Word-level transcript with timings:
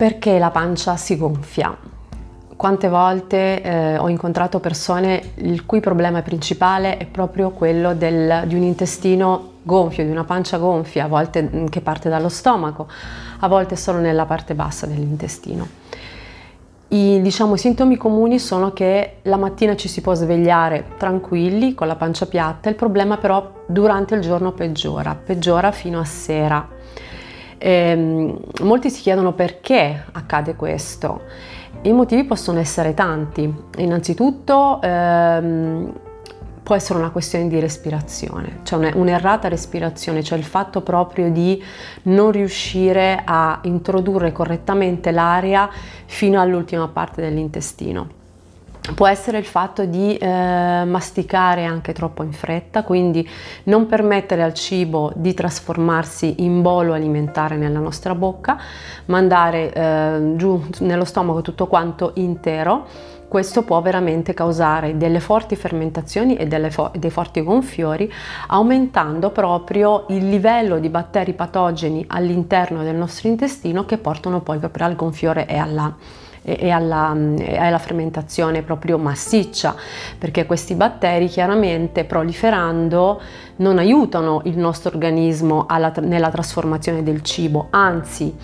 Perché 0.00 0.38
la 0.38 0.50
pancia 0.50 0.96
si 0.96 1.18
gonfia? 1.18 1.76
Quante 2.56 2.88
volte 2.88 3.60
eh, 3.60 3.98
ho 3.98 4.08
incontrato 4.08 4.58
persone 4.58 5.32
il 5.34 5.66
cui 5.66 5.80
problema 5.80 6.22
principale 6.22 6.96
è 6.96 7.04
proprio 7.04 7.50
quello 7.50 7.92
del, 7.92 8.44
di 8.46 8.54
un 8.54 8.62
intestino 8.62 9.56
gonfio, 9.62 10.02
di 10.02 10.10
una 10.10 10.24
pancia 10.24 10.56
gonfia, 10.56 11.04
a 11.04 11.06
volte 11.06 11.42
mm, 11.42 11.66
che 11.66 11.82
parte 11.82 12.08
dallo 12.08 12.30
stomaco, 12.30 12.88
a 13.40 13.46
volte 13.46 13.76
solo 13.76 13.98
nella 13.98 14.24
parte 14.24 14.54
bassa 14.54 14.86
dell'intestino. 14.86 15.68
I, 16.88 17.20
diciamo, 17.20 17.56
I 17.56 17.58
sintomi 17.58 17.98
comuni 17.98 18.38
sono 18.38 18.72
che 18.72 19.18
la 19.24 19.36
mattina 19.36 19.76
ci 19.76 19.88
si 19.88 20.00
può 20.00 20.14
svegliare 20.14 20.94
tranquilli 20.96 21.74
con 21.74 21.86
la 21.86 21.96
pancia 21.96 22.24
piatta, 22.24 22.70
il 22.70 22.74
problema 22.74 23.18
però 23.18 23.64
durante 23.66 24.14
il 24.14 24.22
giorno 24.22 24.52
peggiora, 24.52 25.14
peggiora 25.14 25.70
fino 25.72 26.00
a 26.00 26.06
sera 26.06 26.78
eh, 27.62 28.34
molti 28.62 28.88
si 28.88 29.02
chiedono 29.02 29.34
perché 29.34 30.04
accade 30.12 30.56
questo. 30.56 31.20
I 31.82 31.92
motivi 31.92 32.24
possono 32.24 32.58
essere 32.58 32.94
tanti. 32.94 33.52
Innanzitutto 33.76 34.80
ehm, 34.82 35.92
può 36.62 36.74
essere 36.74 36.98
una 36.98 37.10
questione 37.10 37.48
di 37.48 37.60
respirazione, 37.60 38.60
cioè 38.62 38.92
un'errata 38.94 39.48
respirazione, 39.48 40.22
cioè 40.22 40.38
il 40.38 40.44
fatto 40.44 40.80
proprio 40.80 41.30
di 41.30 41.62
non 42.04 42.30
riuscire 42.30 43.20
a 43.24 43.60
introdurre 43.64 44.32
correttamente 44.32 45.10
l'aria 45.10 45.68
fino 46.06 46.40
all'ultima 46.40 46.88
parte 46.88 47.20
dell'intestino 47.20 48.18
può 48.94 49.06
essere 49.06 49.38
il 49.38 49.44
fatto 49.44 49.84
di 49.84 50.16
eh, 50.16 50.26
masticare 50.26 51.64
anche 51.64 51.92
troppo 51.92 52.22
in 52.22 52.32
fretta, 52.32 52.82
quindi 52.82 53.28
non 53.64 53.86
permettere 53.86 54.42
al 54.42 54.54
cibo 54.54 55.12
di 55.14 55.34
trasformarsi 55.34 56.36
in 56.38 56.62
bolo 56.62 56.92
alimentare 56.92 57.56
nella 57.56 57.78
nostra 57.78 58.14
bocca, 58.14 58.58
mandare 59.06 59.72
eh, 59.72 60.32
giù 60.36 60.62
nello 60.80 61.04
stomaco 61.04 61.42
tutto 61.42 61.66
quanto 61.66 62.12
intero. 62.14 62.86
Questo 63.28 63.62
può 63.62 63.80
veramente 63.80 64.34
causare 64.34 64.96
delle 64.96 65.20
forti 65.20 65.54
fermentazioni 65.54 66.34
e 66.34 66.70
fo- 66.70 66.90
dei 66.96 67.10
forti 67.10 67.40
gonfiori, 67.44 68.12
aumentando 68.48 69.30
proprio 69.30 70.06
il 70.08 70.28
livello 70.28 70.80
di 70.80 70.88
batteri 70.88 71.32
patogeni 71.32 72.04
all'interno 72.08 72.82
del 72.82 72.96
nostro 72.96 73.28
intestino 73.28 73.84
che 73.84 73.98
portano 73.98 74.40
poi 74.40 74.58
proprio 74.58 74.86
al 74.86 74.96
gonfiore 74.96 75.46
e 75.46 75.56
alla 75.56 75.94
e 76.42 76.70
alla, 76.70 77.14
e 77.38 77.56
alla, 77.56 77.78
fermentazione 77.78 78.62
proprio 78.62 78.98
massiccia, 78.98 79.74
perché 80.18 80.46
questi 80.46 80.74
batteri 80.74 81.28
chiaramente 81.28 82.04
proliferando 82.04 83.20
non 83.56 83.78
aiutano 83.78 84.40
il 84.44 84.56
nostro 84.58 84.90
organismo 84.90 85.66
alla, 85.68 85.92
nella 86.00 86.30
trasformazione 86.30 87.02
del 87.02 87.22
cibo, 87.22 87.66
anzi 87.70 88.34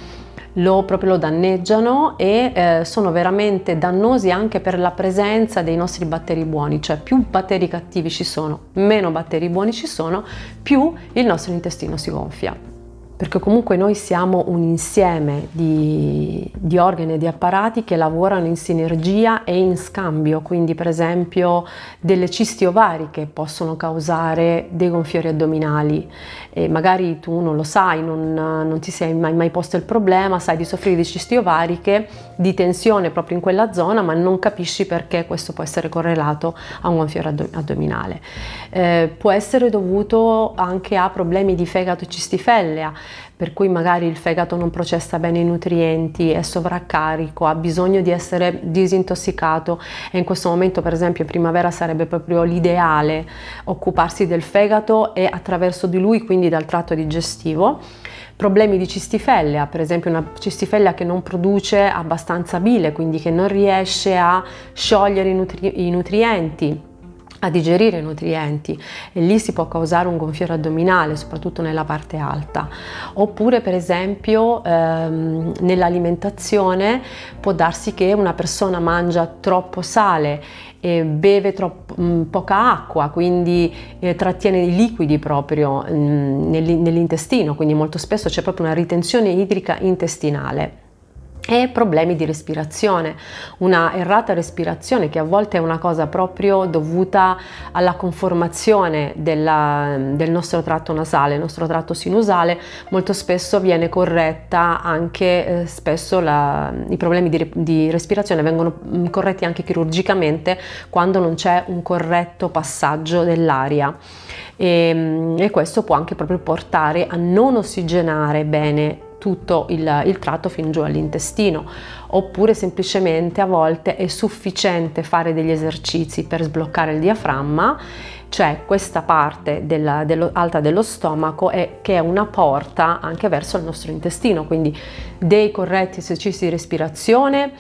lo, 0.59 0.85
proprio 0.85 1.11
lo 1.11 1.19
danneggiano 1.19 2.17
e 2.17 2.53
eh, 2.55 2.85
sono 2.85 3.13
veramente 3.13 3.79
dannosi 3.79 4.31
anche 4.31 4.61
per 4.61 4.79
la 4.79 4.91
presenza 4.91 5.63
dei 5.63 5.77
nostri 5.77 6.05
batteri 6.05 6.45
buoni, 6.45 6.81
cioè 6.81 6.99
più 6.99 7.25
batteri 7.29 7.69
cattivi 7.69 8.11
ci 8.11 8.25
sono, 8.25 8.61
meno 8.75 9.11
batteri 9.11 9.49
buoni 9.49 9.73
ci 9.73 9.87
sono, 9.87 10.25
più 10.63 10.93
il 11.13 11.27
nostro 11.27 11.53
intestino 11.53 11.97
si 11.97 12.11
gonfia 12.11 12.76
perché 13.17 13.39
comunque 13.39 13.77
noi 13.77 13.95
siamo 13.95 14.45
un 14.49 14.63
insieme 14.63 15.49
di, 15.51 16.51
di, 16.55 16.77
organi 16.77 17.15
e 17.15 17.19
di 17.19 17.27
apparati 17.27 17.83
che 17.83 17.97
lavorano 17.97 18.45
in 18.45 18.57
sinergia 18.57 19.43
e 19.45 19.57
in 19.57 19.79
scambio, 19.79 20.43
quindi 20.43 20.75
per 20.75 20.87
esempio 20.87 21.65
delle 21.99 22.29
cisti 22.29 22.67
ovariche 22.67 23.25
possono 23.25 23.75
causare 23.75 24.67
dei 24.71 24.91
gonfiori 24.91 25.29
addominali 25.29 26.07
e 26.51 26.69
magari 26.69 27.19
tu 27.19 27.41
non 27.41 27.57
lo 27.57 27.63
sai, 27.63 28.03
non, 28.03 28.35
non 28.35 28.79
ti 28.81 28.91
sei 28.91 29.15
mai, 29.15 29.33
mai, 29.33 29.49
posto 29.49 29.77
il 29.77 29.83
problema, 29.83 30.39
sai 30.39 30.59
di 30.59 30.65
soffrire 30.65 30.97
di 30.97 31.05
cisti 31.05 31.37
ovariche, 31.37 32.09
di 32.37 32.53
tensione 32.53 33.11
proprio 33.11 33.37
in 33.37 33.43
quella 33.43 33.73
zona, 33.73 34.03
ma 34.03 34.13
non 34.13 34.39
capisci 34.39 34.87
perché 34.87 35.27
questo 35.27 35.55
può 35.55 35.63
essere 35.63 35.89
correlato 35.89 36.55
a 36.83 36.89
un 36.89 36.97
gonfiore 36.97 37.35
addominale. 37.53 38.21
Eh, 38.71 39.11
può 39.17 39.31
essere 39.31 39.71
dovuto 39.71 40.53
anche 40.55 40.97
a 40.97 41.09
problemi 41.09 41.55
di 41.55 41.67
fegato 41.67 42.05
e 42.05 42.09
cistifellea, 42.09 42.93
per 43.37 43.53
cui 43.53 43.69
magari 43.69 44.07
il 44.07 44.17
fegato 44.17 44.57
non 44.57 44.71
processa 44.71 45.19
bene 45.19 45.41
i 45.41 45.45
nutrienti, 45.45 46.31
è 46.31 46.43
sovraccarico, 46.43 47.47
ha 47.47 47.55
bisogno 47.55 48.01
di 48.01 48.11
essere 48.11 48.61
disintossicato 48.63 49.81
e 50.11 50.19
in 50.19 50.25
questo 50.25 50.49
momento 50.49 50.81
per 50.81 50.93
esempio 50.93 51.25
in 51.25 51.31
primavera 51.31 51.71
sarebbe 51.71 52.07
proprio 52.07 52.43
l'ideale 52.43 53.27
occuparsi 53.65 54.27
del 54.27 54.43
fegato 54.43 55.15
e 55.15 55.29
attraverso 55.31 55.87
di 55.87 55.99
lui 55.99 56.25
quindi 56.25 56.49
dal 56.49 56.65
tratto 56.65 56.95
digestivo. 56.95 57.79
Problemi 58.37 58.77
di 58.77 58.87
cistifellea, 58.87 59.67
per 59.67 59.81
esempio 59.81 60.11
una 60.11 60.33
cistifellea 60.39 60.93
che 60.93 61.05
non 61.05 61.23
produce 61.23 61.87
abbastanza 61.87 62.61
bile, 62.61 62.93
quindi 62.93 63.19
che 63.19 63.31
non 63.31 63.49
riesce 63.49 64.17
a 64.17 64.45
sciogliere 64.75 65.31
i, 65.31 65.35
nutri- 65.35 65.87
i 65.87 65.91
nutrienti 65.91 66.95
a 67.41 67.51
digerire 67.51 67.99
i 67.99 68.03
nutrienti 68.03 68.79
e 69.13 69.21
lì 69.21 69.39
si 69.39 69.53
può 69.53 69.69
causare 69.69 70.09
un 70.09 70.17
gonfiore 70.17 70.55
addominale, 70.55 71.17
soprattutto 71.17 71.63
nella 71.63 71.85
parte 71.85 72.17
alta. 72.17 72.69
Oppure 73.15 73.61
per 73.61 73.75
esempio 73.75 74.65
ehm, 74.65 75.53
nell'alimentazione 75.61 77.01
può 77.41 77.53
darsi 77.53 77.95
che 77.95 78.13
una 78.13 78.33
persona 78.33 78.79
mangia 78.79 79.27
troppo 79.27 79.83
sale 79.83 80.43
e 80.81 81.05
beve 81.05 81.53
troppo, 81.53 82.01
mh, 82.01 82.23
poca 82.31 82.71
acqua, 82.71 83.09
quindi 83.09 83.75
eh, 83.99 84.15
trattiene 84.15 84.63
i 84.63 84.75
liquidi 84.75 85.19
proprio 85.19 85.83
mh, 85.83 86.51
nell'intestino, 86.51 87.55
quindi 87.55 87.75
molto 87.75 87.99
spesso 87.99 88.29
c'è 88.29 88.43
proprio 88.43 88.67
una 88.67 88.75
ritenzione 88.75 89.31
idrica 89.31 89.79
intestinale 89.81 90.85
e 91.49 91.69
problemi 91.69 92.17
di 92.17 92.25
respirazione, 92.25 93.15
una 93.59 93.95
errata 93.95 94.35
respirazione 94.35 95.09
che 95.09 95.21
a 95.21 95.23
volte 95.23 95.59
è 95.59 95.61
una 95.61 95.79
cosa 95.79 96.09
proprio 96.09 96.65
dovuta 96.65 97.37
alla 97.71 97.95
conformazione 97.95 99.13
della, 99.15 99.97
del 99.97 100.31
nostro 100.31 100.63
tratto 100.63 100.93
nasale, 100.93 101.35
il 101.35 101.41
nostro 101.41 101.67
tratto 101.67 101.95
sinusale 101.95 102.59
molto 102.91 103.13
spesso 103.13 103.61
viene 103.61 103.89
corretta 103.89 104.83
anche, 104.83 105.63
eh, 105.63 105.67
spesso 105.67 106.19
la, 106.19 106.73
i 106.89 106.97
problemi 106.97 107.29
di, 107.29 107.51
di, 107.55 107.91
respirazione 107.93 108.43
vengono 108.43 108.81
mm, 108.85 109.07
corretti 109.07 109.45
anche 109.45 109.63
chirurgicamente 109.63 110.59
quando 110.91 111.21
non 111.21 111.35
c'è 111.35 111.63
un 111.67 111.81
corretto 111.83 112.49
passaggio 112.49 113.23
dell'aria. 113.23 113.97
E, 114.57 114.93
mm, 114.93 115.39
e 115.39 115.51
questo 115.51 115.85
può 115.85 115.95
anche 115.95 116.17
proprio 116.17 116.39
portare 116.39 117.07
a 117.07 117.17
non 117.17 117.57
ossigenare 117.57 118.45
bene 118.45 119.06
tutto 119.19 119.67
il, 119.71 120.03
il 120.07 120.19
tratto 120.19 120.49
fin 120.49 120.71
giù 120.71 120.81
all'intestino 120.81 121.65
oppure 122.09 122.55
semplicemente 122.55 123.41
a 123.41 123.47
volte 123.47 123.97
è 123.97 124.07
sufficiente 124.07 125.03
fare 125.03 125.33
degli 125.33 125.51
esercizi 125.51 126.25
per 126.25 126.43
sbloccare 126.43 126.93
il 126.93 127.01
diaframma 127.01 127.79
cioè 128.29 128.63
questa 128.67 129.03
parte 129.03 129.67
della, 129.67 130.05
dello, 130.05 130.31
alta 130.33 130.61
dello 130.61 130.83
stomaco 130.83 131.51
è, 131.51 131.79
che 131.81 131.95
è 131.95 131.99
una 131.99 132.27
porta 132.27 133.01
anche 133.01 133.29
verso 133.29 133.57
il 133.57 133.65
nostro 133.65 133.91
intestino 133.91 134.47
quindi 134.47 134.77
dei 135.19 135.51
corretti 135.51 136.01
esercizi 136.01 136.45
di 136.45 136.51
respirazione 136.51 137.53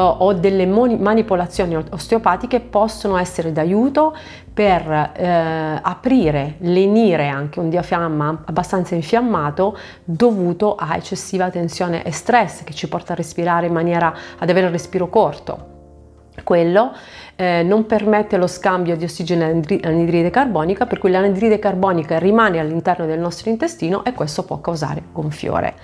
o 0.00 0.32
delle 0.34 0.66
manipolazioni 0.66 1.76
osteopatiche 1.76 2.60
possono 2.60 3.16
essere 3.16 3.52
d'aiuto 3.52 4.14
per 4.52 5.12
eh, 5.16 5.80
aprire, 5.82 6.56
lenire 6.58 7.28
anche 7.28 7.60
un 7.60 7.68
diaframma 7.68 8.42
abbastanza 8.46 8.94
infiammato 8.94 9.76
dovuto 10.04 10.74
a 10.74 10.96
eccessiva 10.96 11.50
tensione 11.50 12.04
e 12.04 12.12
stress 12.12 12.64
che 12.64 12.72
ci 12.72 12.88
porta 12.88 13.12
a 13.12 13.16
respirare 13.16 13.66
in 13.66 13.72
maniera 13.72 14.14
ad 14.38 14.48
avere 14.48 14.66
il 14.66 14.72
respiro 14.72 15.08
corto. 15.08 15.74
Quello 16.44 16.92
eh, 17.34 17.62
non 17.62 17.86
permette 17.86 18.36
lo 18.36 18.46
scambio 18.46 18.96
di 18.96 19.04
ossigeno 19.04 19.44
all'anidride 19.44 20.30
carbonica, 20.30 20.86
per 20.86 20.98
cui 20.98 21.10
l'anidride 21.10 21.58
carbonica 21.58 22.18
rimane 22.18 22.58
all'interno 22.58 23.06
del 23.06 23.18
nostro 23.18 23.50
intestino 23.50 24.04
e 24.04 24.12
questo 24.12 24.44
può 24.44 24.60
causare 24.60 25.02
gonfiore. 25.12 25.74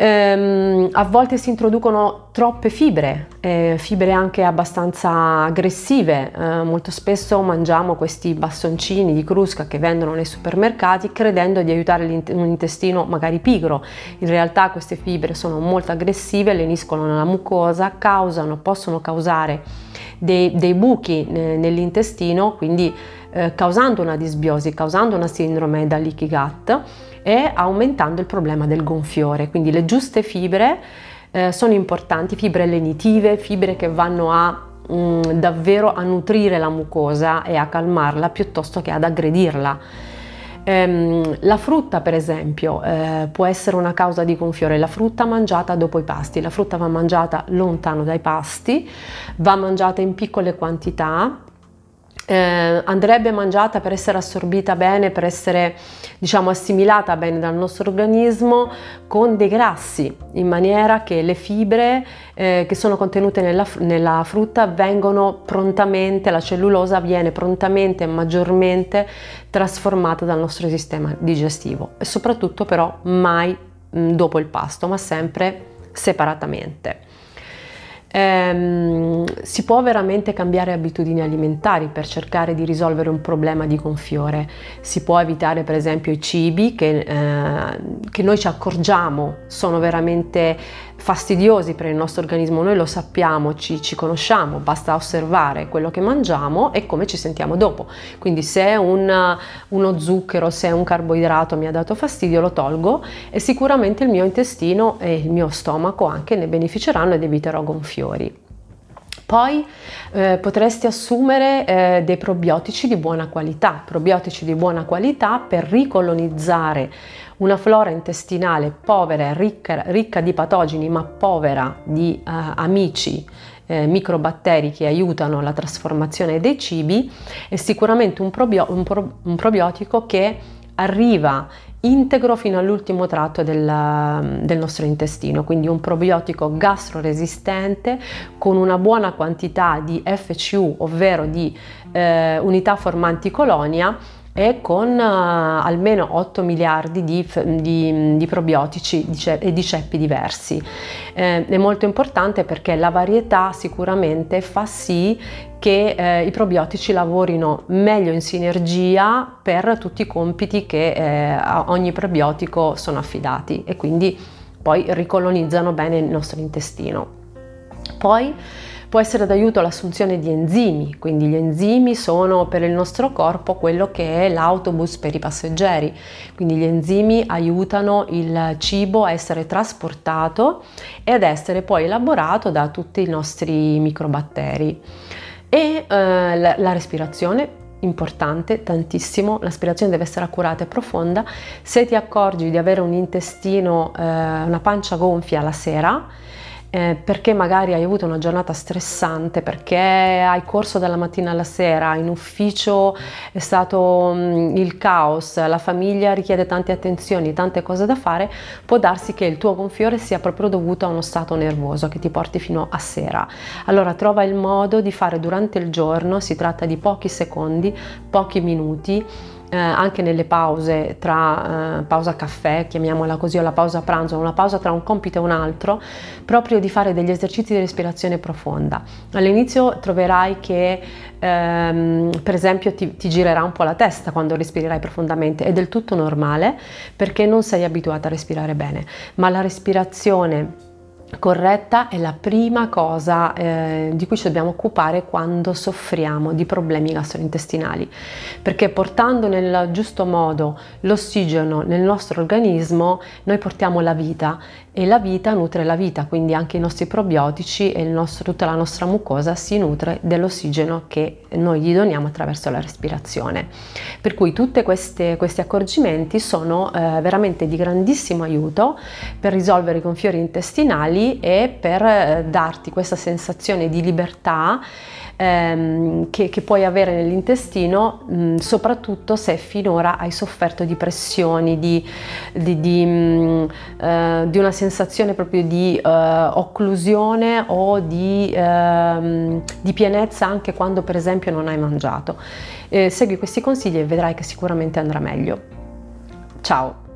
Ehm, 0.00 0.90
a 0.92 1.02
volte 1.02 1.38
si 1.38 1.50
introducono 1.50 2.28
troppe 2.30 2.70
fibre, 2.70 3.26
eh, 3.40 3.74
fibre 3.78 4.12
anche 4.12 4.44
abbastanza 4.44 5.42
aggressive. 5.42 6.30
Eh, 6.30 6.62
molto 6.62 6.92
spesso 6.92 7.42
mangiamo 7.42 7.96
questi 7.96 8.32
bastoncini 8.34 9.12
di 9.12 9.24
crusca 9.24 9.66
che 9.66 9.80
vendono 9.80 10.14
nei 10.14 10.24
supermercati 10.24 11.10
credendo 11.10 11.62
di 11.62 11.72
aiutare 11.72 12.04
un 12.04 12.46
intestino 12.46 13.06
magari 13.06 13.40
pigro. 13.40 13.84
In 14.18 14.28
realtà 14.28 14.70
queste 14.70 14.94
fibre 14.94 15.34
sono 15.34 15.58
molto 15.58 15.90
aggressive, 15.90 16.52
leniscono 16.52 17.04
nella 17.04 17.24
mucosa, 17.24 17.94
causano, 17.98 18.56
possono 18.56 19.00
causare 19.00 19.62
dei, 20.18 20.52
dei 20.54 20.74
buchi 20.74 21.26
eh, 21.26 21.56
nell'intestino, 21.56 22.54
quindi 22.56 22.92
eh, 23.30 23.54
causando 23.54 24.02
una 24.02 24.16
disbiosi, 24.16 24.74
causando 24.74 25.16
una 25.16 25.26
sindrome 25.26 25.86
da 25.86 25.98
leaky 25.98 26.28
gut 26.28 26.80
e 27.22 27.50
aumentando 27.54 28.20
il 28.20 28.26
problema 28.26 28.66
del 28.66 28.82
gonfiore. 28.82 29.50
Quindi 29.50 29.70
le 29.70 29.84
giuste 29.84 30.22
fibre 30.22 30.78
eh, 31.30 31.52
sono 31.52 31.72
importanti, 31.72 32.36
fibre 32.36 32.66
lenitive, 32.66 33.36
fibre 33.36 33.76
che 33.76 33.88
vanno 33.88 34.32
a 34.32 34.50
mh, 34.88 34.94
mm, 34.94 35.22
davvero 35.32 35.92
a 35.92 36.02
nutrire 36.02 36.58
la 36.58 36.70
mucosa 36.70 37.42
e 37.44 37.56
a 37.56 37.66
calmarla 37.66 38.30
piuttosto 38.30 38.80
che 38.82 38.90
ad 38.90 39.04
aggredirla. 39.04 39.78
Ehm, 40.68 41.38
la 41.40 41.56
frutta 41.56 42.02
per 42.02 42.12
esempio 42.12 42.82
eh, 42.82 43.26
può 43.32 43.46
essere 43.46 43.74
una 43.76 43.94
causa 43.94 44.22
di 44.22 44.36
gonfiore, 44.36 44.76
la 44.76 44.86
frutta 44.86 45.24
mangiata 45.24 45.74
dopo 45.76 45.98
i 45.98 46.02
pasti, 46.02 46.42
la 46.42 46.50
frutta 46.50 46.76
va 46.76 46.88
mangiata 46.88 47.44
lontano 47.48 48.04
dai 48.04 48.18
pasti, 48.18 48.86
va 49.36 49.56
mangiata 49.56 50.02
in 50.02 50.14
piccole 50.14 50.56
quantità 50.56 51.38
eh, 52.30 52.82
andrebbe 52.84 53.32
mangiata 53.32 53.80
per 53.80 53.92
essere 53.92 54.18
assorbita 54.18 54.76
bene, 54.76 55.10
per 55.10 55.24
essere 55.24 55.76
diciamo 56.18 56.50
assimilata 56.50 57.16
bene 57.16 57.38
dal 57.38 57.54
nostro 57.54 57.88
organismo 57.88 58.70
con 59.06 59.38
dei 59.38 59.48
grassi, 59.48 60.14
in 60.32 60.46
maniera 60.46 61.04
che 61.04 61.22
le 61.22 61.32
fibre 61.32 62.06
eh, 62.34 62.66
che 62.68 62.74
sono 62.74 62.98
contenute 62.98 63.40
nella, 63.40 63.66
nella, 63.78 64.22
frutta 64.24 64.66
vengono 64.66 65.40
prontamente, 65.42 66.30
la 66.30 66.40
cellulosa 66.40 67.00
viene 67.00 67.30
prontamente 67.30 68.04
e 68.04 68.06
maggiormente 68.06 69.06
trasformata 69.48 70.26
dal 70.26 70.38
nostro 70.38 70.68
sistema 70.68 71.16
digestivo. 71.18 71.92
E 71.96 72.04
soprattutto 72.04 72.66
però 72.66 72.98
mai 73.04 73.56
mh, 73.88 74.10
dopo 74.10 74.38
il 74.38 74.46
pasto, 74.46 74.86
ma 74.86 74.98
sempre 74.98 75.64
separatamente 75.92 77.06
ehm, 78.10 79.24
si 79.42 79.64
può 79.64 79.82
veramente 79.82 80.32
cambiare 80.32 80.72
abitudini 80.72 81.20
alimentari 81.20 81.88
per 81.92 82.06
cercare 82.06 82.54
di 82.54 82.64
risolvere 82.64 83.08
un 83.08 83.20
problema 83.20 83.66
di 83.66 83.76
gonfiore. 83.76 84.48
Si 84.80 85.02
può 85.02 85.20
evitare 85.20 85.62
per 85.62 85.74
esempio 85.74 86.12
i 86.12 86.20
cibi 86.20 86.74
che, 86.74 87.00
eh, 87.00 87.78
che 88.10 88.22
noi 88.22 88.38
ci 88.38 88.46
accorgiamo 88.46 89.36
sono 89.46 89.78
veramente 89.78 90.56
fastidiosi 90.98 91.74
per 91.74 91.86
il 91.86 91.94
nostro 91.94 92.22
organismo, 92.22 92.62
noi 92.62 92.76
lo 92.76 92.84
sappiamo, 92.84 93.54
ci, 93.54 93.80
ci, 93.80 93.94
conosciamo, 93.94 94.58
basta 94.58 94.94
osservare 94.94 95.68
quello 95.68 95.90
che 95.90 96.00
mangiamo 96.00 96.72
e 96.72 96.86
come 96.86 97.06
ci 97.06 97.16
sentiamo 97.16 97.56
dopo. 97.56 97.86
Quindi 98.18 98.42
se 98.42 98.74
un, 98.76 99.38
uno 99.68 99.98
zucchero, 99.98 100.50
se 100.50 100.70
un 100.70 100.84
carboidrato 100.84 101.56
mi 101.56 101.66
ha 101.66 101.70
dato 101.70 101.94
fastidio, 101.94 102.40
lo 102.40 102.52
tolgo 102.52 103.02
e 103.30 103.38
sicuramente 103.38 104.04
il 104.04 104.10
mio 104.10 104.24
intestino 104.24 104.96
e 104.98 105.14
il 105.14 105.30
mio 105.30 105.48
stomaco 105.48 106.04
anche 106.04 106.36
ne 106.36 106.48
beneficeranno 106.48 107.14
ed 107.14 107.22
eviterò 107.22 107.62
gonfiori. 107.62 108.46
Poi 109.28 109.62
eh, 110.12 110.38
potresti 110.38 110.86
assumere 110.86 111.66
eh, 111.66 112.02
dei 112.02 112.16
probiotici 112.16 112.88
di 112.88 112.96
buona 112.96 113.28
qualità, 113.28 113.82
probiotici 113.84 114.46
di 114.46 114.54
buona 114.54 114.84
qualità 114.86 115.38
per 115.38 115.64
ricolonizzare 115.64 116.90
una 117.36 117.58
flora 117.58 117.90
intestinale 117.90 118.70
povera, 118.70 119.34
ricca, 119.34 119.82
ricca 119.88 120.22
di 120.22 120.32
patogeni 120.32 120.88
ma 120.88 121.04
povera 121.04 121.76
di 121.84 122.18
uh, 122.24 122.30
amici 122.54 123.22
eh, 123.66 123.86
microbatteri 123.86 124.70
che 124.70 124.86
aiutano 124.86 125.42
la 125.42 125.52
trasformazione 125.52 126.40
dei 126.40 126.58
cibi 126.58 127.12
è 127.50 127.56
sicuramente 127.56 128.22
un, 128.22 128.30
probio- 128.30 128.68
un, 128.70 128.82
pro- 128.82 129.18
un 129.24 129.36
probiotico 129.36 130.06
che 130.06 130.38
arriva 130.76 131.48
integro 131.80 132.34
fino 132.34 132.58
all'ultimo 132.58 133.06
tratto 133.06 133.42
del, 133.42 134.40
del, 134.42 134.58
nostro 134.58 134.84
intestino, 134.84 135.44
quindi 135.44 135.68
un 135.68 135.78
probiotico 135.78 136.56
gastroresistente 136.56 137.98
con 138.36 138.56
una 138.56 138.78
buona 138.78 139.12
quantità 139.12 139.80
di 139.84 140.02
FCU, 140.04 140.76
ovvero 140.78 141.26
di 141.26 141.56
eh, 141.92 142.38
unità 142.38 142.76
formanti 142.76 143.30
colonia 143.30 143.96
e 144.38 144.60
con 144.60 144.90
uh, 144.90 145.00
almeno 145.00 146.06
8 146.10 146.44
miliardi 146.44 147.02
di, 147.02 147.26
di, 147.56 148.16
di 148.16 148.26
probiotici 148.26 149.04
e 149.40 149.52
di 149.52 149.62
ceppi 149.64 149.98
diversi. 149.98 150.62
Eh, 151.12 151.44
è 151.44 151.56
molto 151.56 151.86
importante 151.86 152.44
perché 152.44 152.76
la 152.76 152.90
varietà 152.90 153.50
sicuramente 153.52 154.40
fa 154.40 154.64
sì 154.64 155.20
che 155.58 155.96
eh, 155.98 156.24
i 156.24 156.30
probiotici 156.30 156.92
lavorino 156.92 157.64
meglio 157.66 158.12
in 158.12 158.20
sinergia 158.20 159.28
per 159.42 159.76
tutti 159.76 160.02
i 160.02 160.06
compiti 160.06 160.66
che 160.66 160.92
eh, 160.92 161.32
a 161.32 161.64
ogni 161.70 161.90
probiotico 161.90 162.76
sono 162.76 163.00
affidati 163.00 163.64
e 163.66 163.74
quindi 163.74 164.16
poi 164.62 164.84
ricolonizzano 164.86 165.72
bene 165.72 165.98
il 165.98 166.04
nostro 166.04 166.38
intestino. 166.38 167.16
Poi 167.98 168.32
Può 168.88 169.00
essere 169.00 169.26
d'aiuto 169.26 169.60
l'assunzione 169.60 170.18
di 170.18 170.30
enzimi, 170.30 170.96
quindi 170.98 171.26
gli 171.26 171.34
enzimi 171.34 171.94
sono 171.94 172.46
per 172.46 172.62
il 172.62 172.70
nostro 172.70 173.12
corpo 173.12 173.56
quello 173.56 173.90
che 173.90 174.24
è 174.24 174.30
l'autobus 174.30 174.96
per 174.96 175.14
i 175.14 175.18
passeggeri, 175.18 175.94
quindi 176.34 176.54
gli 176.54 176.64
enzimi 176.64 177.22
aiutano 177.26 178.06
il 178.08 178.56
cibo 178.56 179.04
a 179.04 179.12
essere 179.12 179.44
trasportato 179.44 180.62
e 181.04 181.12
ad 181.12 181.22
essere 181.22 181.60
poi 181.60 181.84
elaborato 181.84 182.50
da 182.50 182.68
tutti 182.68 183.02
i 183.02 183.08
nostri 183.08 183.78
microbatteri. 183.78 184.80
E 185.50 185.84
eh, 185.86 186.38
la, 186.38 186.72
respirazione 186.72 187.46
importante, 187.80 188.62
tantissimo, 188.62 189.38
l'aspirazione 189.42 189.92
deve 189.92 190.04
essere 190.04 190.24
accurata 190.24 190.64
e 190.64 190.66
profonda. 190.66 191.26
Se 191.60 191.84
ti 191.84 191.94
accorgi 191.94 192.50
di 192.50 192.56
avere 192.56 192.80
un 192.80 192.94
intestino, 192.94 193.92
eh, 193.94 194.02
una 194.02 194.60
pancia 194.62 194.96
gonfia 194.96 195.42
la 195.42 195.52
sera, 195.52 196.06
eh, 196.70 196.98
perché 197.02 197.32
magari 197.32 197.72
hai 197.72 197.82
avuto 197.82 198.04
una 198.04 198.18
giornata 198.18 198.52
stressante, 198.52 199.40
perché 199.40 199.76
hai 199.76 200.42
corso 200.44 200.78
dalla 200.78 200.96
mattina 200.96 201.30
alla 201.30 201.44
sera, 201.44 201.94
in 201.94 202.08
ufficio 202.08 202.94
è 203.32 203.38
stato 203.38 204.12
mh, 204.14 204.18
mm, 204.18 204.56
il 204.56 204.76
caos, 204.76 205.44
la 205.46 205.56
famiglia 205.56 206.12
richiede 206.12 206.44
tante 206.44 206.72
attenzioni, 206.72 207.32
tante 207.32 207.62
cose 207.62 207.86
da 207.86 207.94
fare, 207.94 208.30
può 208.66 208.78
darsi 208.78 209.14
che 209.14 209.24
il 209.24 209.38
tuo 209.38 209.54
gonfiore 209.54 209.96
sia 209.96 210.18
proprio 210.18 210.48
dovuto 210.48 210.84
a 210.84 210.88
uno 210.88 211.00
stato 211.00 211.34
nervoso 211.36 211.88
che 211.88 211.98
ti 211.98 212.10
porti 212.10 212.38
fino 212.38 212.66
a 212.70 212.78
sera. 212.78 213.26
Allora 213.64 213.94
trova 213.94 214.22
il 214.24 214.34
modo 214.34 214.82
di 214.82 214.92
fare 214.92 215.18
durante 215.18 215.58
il 215.58 215.70
giorno, 215.70 216.20
si 216.20 216.36
tratta 216.36 216.66
di 216.66 216.76
pochi 216.76 217.08
secondi, 217.08 217.74
pochi 218.10 218.40
minuti, 218.40 219.04
eh, 219.50 219.56
anche 219.56 220.02
nelle 220.02 220.24
pause 220.24 220.96
tra 220.98 221.78
eh, 221.78 221.82
pausa 221.82 222.16
caffè, 222.16 222.66
chiamiamola 222.68 223.16
così, 223.16 223.38
o 223.38 223.42
la 223.42 223.52
pausa 223.52 223.80
pranzo, 223.82 224.18
una 224.18 224.32
pausa 224.32 224.58
tra 224.58 224.72
un 224.72 224.82
compito 224.82 225.18
e 225.18 225.22
un 225.22 225.30
altro, 225.30 225.80
proprio 226.24 226.58
di 226.58 226.68
fare 226.68 226.92
degli 226.92 227.10
esercizi 227.10 227.54
di 227.54 227.60
respirazione 227.60 228.18
profonda. 228.18 228.82
All'inizio 229.12 229.78
troverai 229.78 230.38
che 230.40 230.80
ehm, 231.18 232.10
per 232.22 232.34
esempio 232.34 232.74
ti, 232.74 232.96
ti 232.96 233.08
girerà 233.08 233.42
un 233.42 233.52
po' 233.52 233.64
la 233.64 233.74
testa 233.74 234.12
quando 234.12 234.36
respirerai 234.36 234.78
profondamente, 234.78 235.44
è 235.44 235.52
del 235.52 235.68
tutto 235.68 235.94
normale 235.94 236.58
perché 236.94 237.24
non 237.26 237.42
sei 237.42 237.64
abituata 237.64 238.08
a 238.08 238.10
respirare 238.10 238.54
bene, 238.54 238.84
ma 239.14 239.28
la 239.30 239.40
respirazione 239.40 240.66
corretta 241.18 241.88
è 241.88 241.96
la 241.96 242.14
prima 242.18 242.68
cosa 242.68 243.32
eh, 243.32 243.90
di 243.94 244.06
cui 244.06 244.16
ci 244.16 244.24
dobbiamo 244.24 244.50
occupare 244.50 245.04
quando 245.04 245.54
soffriamo 245.54 246.32
di 246.32 246.44
problemi 246.44 246.92
gastrointestinali, 246.92 247.90
perché 248.42 248.68
portando 248.68 249.26
nel 249.26 249.70
giusto 249.72 250.04
modo 250.04 250.58
l'ossigeno 250.80 251.62
nel 251.62 251.80
nostro 251.80 252.20
organismo 252.20 253.00
noi 253.24 253.38
portiamo 253.38 253.80
la 253.80 253.94
vita 253.94 254.38
e 254.72 254.86
la 254.86 254.98
vita 254.98 255.32
nutre 255.32 255.64
la 255.64 255.74
vita, 255.74 256.04
quindi 256.06 256.34
anche 256.34 256.56
i 256.56 256.60
nostri 256.60 256.86
probiotici 256.86 257.72
e 257.72 257.82
nostro, 257.82 258.22
tutta 258.22 258.46
la 258.46 258.54
nostra 258.54 258.86
mucosa 258.86 259.34
si 259.34 259.58
nutre 259.58 259.98
dell'ossigeno 260.02 260.84
che 260.86 261.22
noi 261.30 261.60
gli 261.62 261.74
doniamo 261.74 262.06
attraverso 262.06 262.48
la 262.50 262.60
respirazione. 262.60 263.48
Per 264.00 264.14
cui 264.14 264.32
tutti 264.32 264.62
questi 264.62 265.16
accorgimenti 265.40 266.20
sono 266.20 266.72
eh, 266.72 267.00
veramente 267.00 267.48
di 267.48 267.56
grandissimo 267.56 268.22
aiuto 268.22 268.78
per 269.18 269.32
risolvere 269.32 269.78
i 269.78 269.80
gonfiori 269.80 270.18
intestinali 270.18 270.97
e 271.20 271.56
per 271.60 271.82
eh, 271.82 272.26
darti 272.28 272.70
questa 272.70 272.96
sensazione 272.96 273.68
di 273.68 273.82
libertà 273.82 274.60
ehm, 275.18 276.10
che, 276.10 276.28
che, 276.28 276.40
puoi 276.40 276.64
avere 276.64 276.94
nell'intestino, 276.94 278.04
mh, 278.06 278.36
soprattutto 278.36 279.16
se 279.16 279.36
finora 279.36 279.98
hai 279.98 280.10
sofferto 280.10 280.64
di 280.64 280.76
pressioni, 280.76 281.58
di, 281.58 281.84
di, 282.32 282.60
di, 282.60 282.86
mh, 282.86 283.48
eh, 283.80 284.24
di 284.28 284.38
una 284.38 284.52
sensazione 284.52 285.14
proprio 285.14 285.42
di 285.42 285.76
eh, 285.76 285.88
occlusione 285.88 287.44
o 287.48 287.80
di, 287.80 288.30
ehm, 288.32 289.42
di, 289.60 289.72
pienezza 289.72 290.26
anche 290.26 290.54
quando 290.54 290.82
per 290.82 290.96
esempio 290.96 291.32
non 291.32 291.48
hai 291.48 291.58
mangiato. 291.58 292.16
Eh, 292.68 292.88
segui 292.90 293.18
questi 293.18 293.40
consigli 293.40 293.78
e 293.78 293.84
vedrai 293.84 294.14
che 294.14 294.22
sicuramente 294.22 294.78
andrà 294.78 295.00
meglio. 295.00 295.56
Ciao! 296.40 296.87